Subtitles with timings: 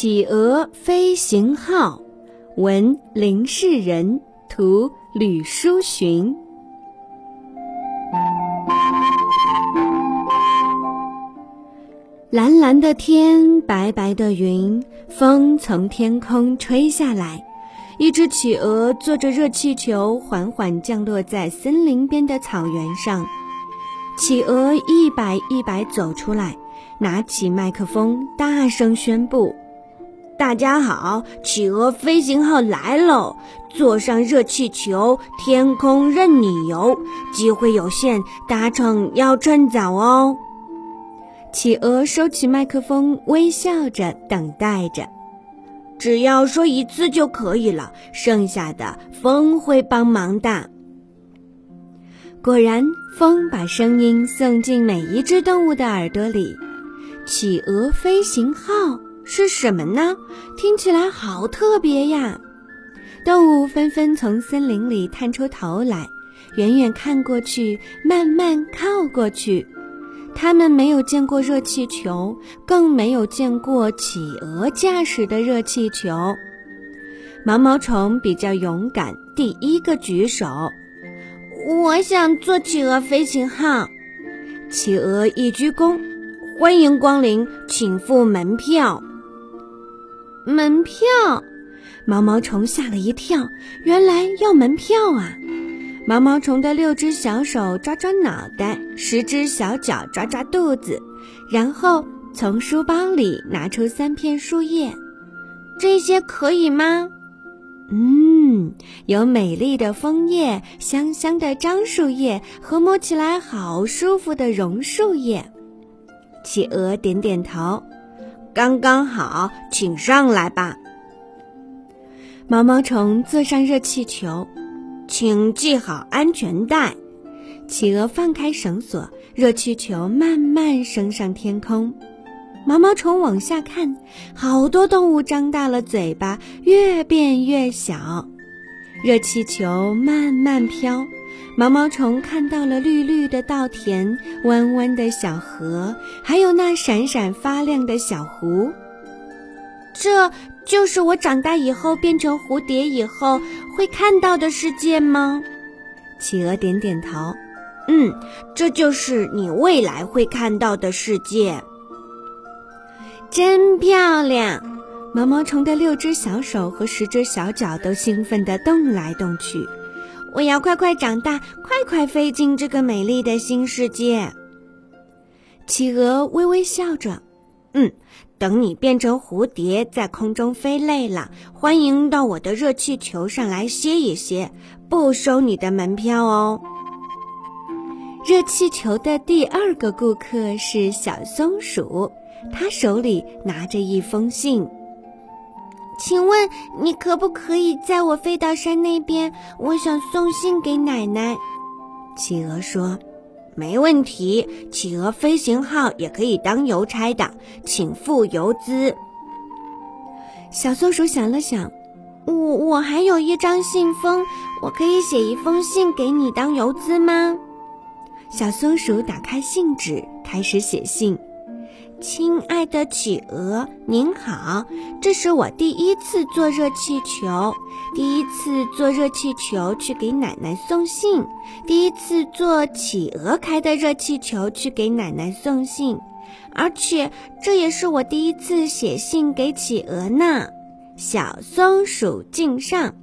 [0.00, 2.00] 企鹅飞行号，
[2.56, 6.36] 文林世仁，图吕书寻。
[12.30, 17.44] 蓝蓝的天，白白的云，风从天空吹下来。
[17.98, 23.26] 一只企鹅坐着热气球，缓缓降落在森林边的草原上。
[24.16, 26.56] 企鹅一摆一摆走出来，
[26.98, 29.52] 拿起麦克风，大声宣布。
[30.38, 33.34] 大家好，企鹅飞行号来喽！
[33.70, 36.96] 坐上热气球，天空任你游，
[37.34, 40.36] 机会有限，搭乘要趁早哦。
[41.52, 45.08] 企鹅收起麦克风，微笑着等待着。
[45.98, 50.70] 只要说一次就可以了，剩下的风会帮忙的。
[52.44, 52.84] 果然，
[53.18, 56.54] 风把声音送进每一只动物的耳朵里。
[57.26, 59.00] 企鹅飞行号。
[59.30, 60.16] 是什么呢？
[60.56, 62.40] 听起来好特别呀！
[63.26, 66.08] 动物纷纷从森林里探出头来，
[66.56, 69.66] 远远看过去，慢慢靠过去。
[70.34, 76.34] 他们没有见过热气球，更没有见过企鹅驾驶的热气球。
[77.44, 80.46] 毛毛虫比较勇敢，第一个举手
[81.68, 83.88] ：“我想坐企鹅飞行号。”
[84.70, 86.00] 企鹅一鞠躬
[86.58, 89.02] ：“欢迎光临，请付门票。”
[90.48, 91.06] 门票，
[92.06, 93.46] 毛毛虫吓了一跳，
[93.84, 95.36] 原来要门票啊！
[96.06, 100.98] 毛毛虫的六只小手抓抓脑袋，十只小脚抓抓肚子，
[101.52, 104.90] 然后从书包里拿出三片树叶，
[105.78, 107.06] 这些可以吗？
[107.90, 108.72] 嗯，
[109.04, 115.52] 有美丽的枫叶、香香的樟树叶和摸起来好舒服的榕树叶。
[116.42, 117.82] 企鹅点点头。
[118.58, 120.76] 刚刚好，请上来吧。
[122.48, 124.48] 毛毛虫坐上热气球，
[125.06, 126.92] 请系好安全带。
[127.68, 131.94] 企鹅放开绳索，热气球慢慢升上天空。
[132.66, 133.96] 毛毛虫往下看，
[134.34, 138.26] 好多动物张大了嘴巴，越变越小。
[139.04, 141.06] 热气球慢慢飘。
[141.58, 148.72] 毛毛虫看到了绿绿的稻田、弯弯的小河，还有那闪闪发亮的小湖。
[149.92, 150.30] 这
[150.64, 153.40] 就是我长大以后变成蝴蝶以后
[153.76, 155.42] 会看到的世界吗？
[156.20, 157.34] 企鹅点点头。
[157.88, 158.14] 嗯，
[158.54, 161.64] 这就是你未来会看到的世界。
[163.30, 164.62] 真漂亮！
[165.12, 169.66] 毛毛虫的六只小手和十只小脚都兴奋地动来动去。
[170.34, 174.32] 我要快快长大，快快飞进这个美丽的新世界。
[175.66, 177.22] 企鹅微微笑着，
[177.74, 177.92] 嗯，
[178.38, 184.50] 等你变成蝴蝶，在空中飞累了，欢迎到我的热气球上来歇一歇，
[184.88, 186.60] 不收你的门票哦。
[188.26, 192.10] 热气球的第二个顾客是小松鼠，
[192.52, 194.68] 它手里拿着一封信。
[195.98, 196.48] 请问
[196.80, 199.32] 你可不可以载我飞到山那边？
[199.58, 201.36] 我想送信给奶奶。
[202.16, 202.98] 企鹅说
[203.56, 207.32] ：“没问题，企鹅飞行号也可以当邮差的，
[207.64, 208.94] 请付邮资。”
[210.50, 211.70] 小松鼠想了想
[212.26, 214.24] ：“我我还有一张信封，
[214.62, 217.36] 我可以写一封信给你当邮资吗？”
[218.30, 221.18] 小松鼠打开信纸，开始写信。
[222.00, 224.64] 亲爱的企鹅，您好，
[225.02, 227.52] 这是我第一次坐热气球，
[227.92, 231.24] 第一次坐热气球去给奶奶送信，
[231.66, 235.98] 第一次坐企鹅开的热气球去给奶奶送信，
[236.54, 237.10] 而且
[237.42, 240.46] 这也是我第一次写信给企鹅呢。
[240.96, 242.94] 小松鼠敬上。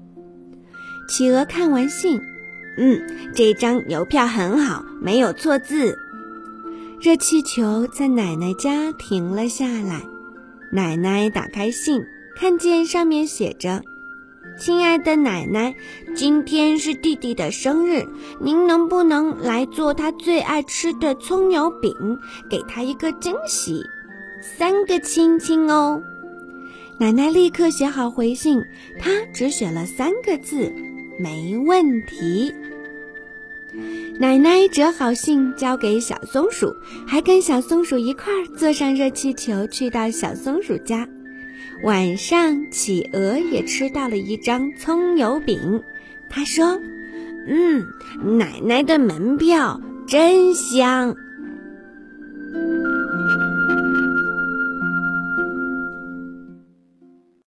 [1.10, 2.22] 企鹅看完信，
[2.78, 3.02] 嗯，
[3.36, 5.98] 这张邮票很好，没有错字。
[7.06, 10.02] 热气球在奶奶家停了下来，
[10.72, 12.04] 奶奶打开信，
[12.36, 13.84] 看见上面写着
[14.58, 15.76] ：“亲爱的奶奶，
[16.16, 18.04] 今天是弟弟的生日，
[18.42, 21.94] 您能不能来做他最爱吃的葱油饼，
[22.50, 23.84] 给他一个惊喜？
[24.42, 26.02] 三个亲亲哦。”
[26.98, 28.60] 奶奶立刻写好回信，
[29.00, 30.74] 她只写了三个字
[31.22, 32.52] ：“没问题。”
[34.20, 36.76] 奶奶折好信交给小松鼠，
[37.06, 41.08] 还跟小松鼠一块儿坐上热气球去到小松鼠家。
[41.84, 45.84] 晚上，企鹅也吃到了一张葱油饼。
[46.30, 46.80] 他说
[47.48, 47.86] ：“嗯，
[48.38, 51.16] 奶奶的门票真香。”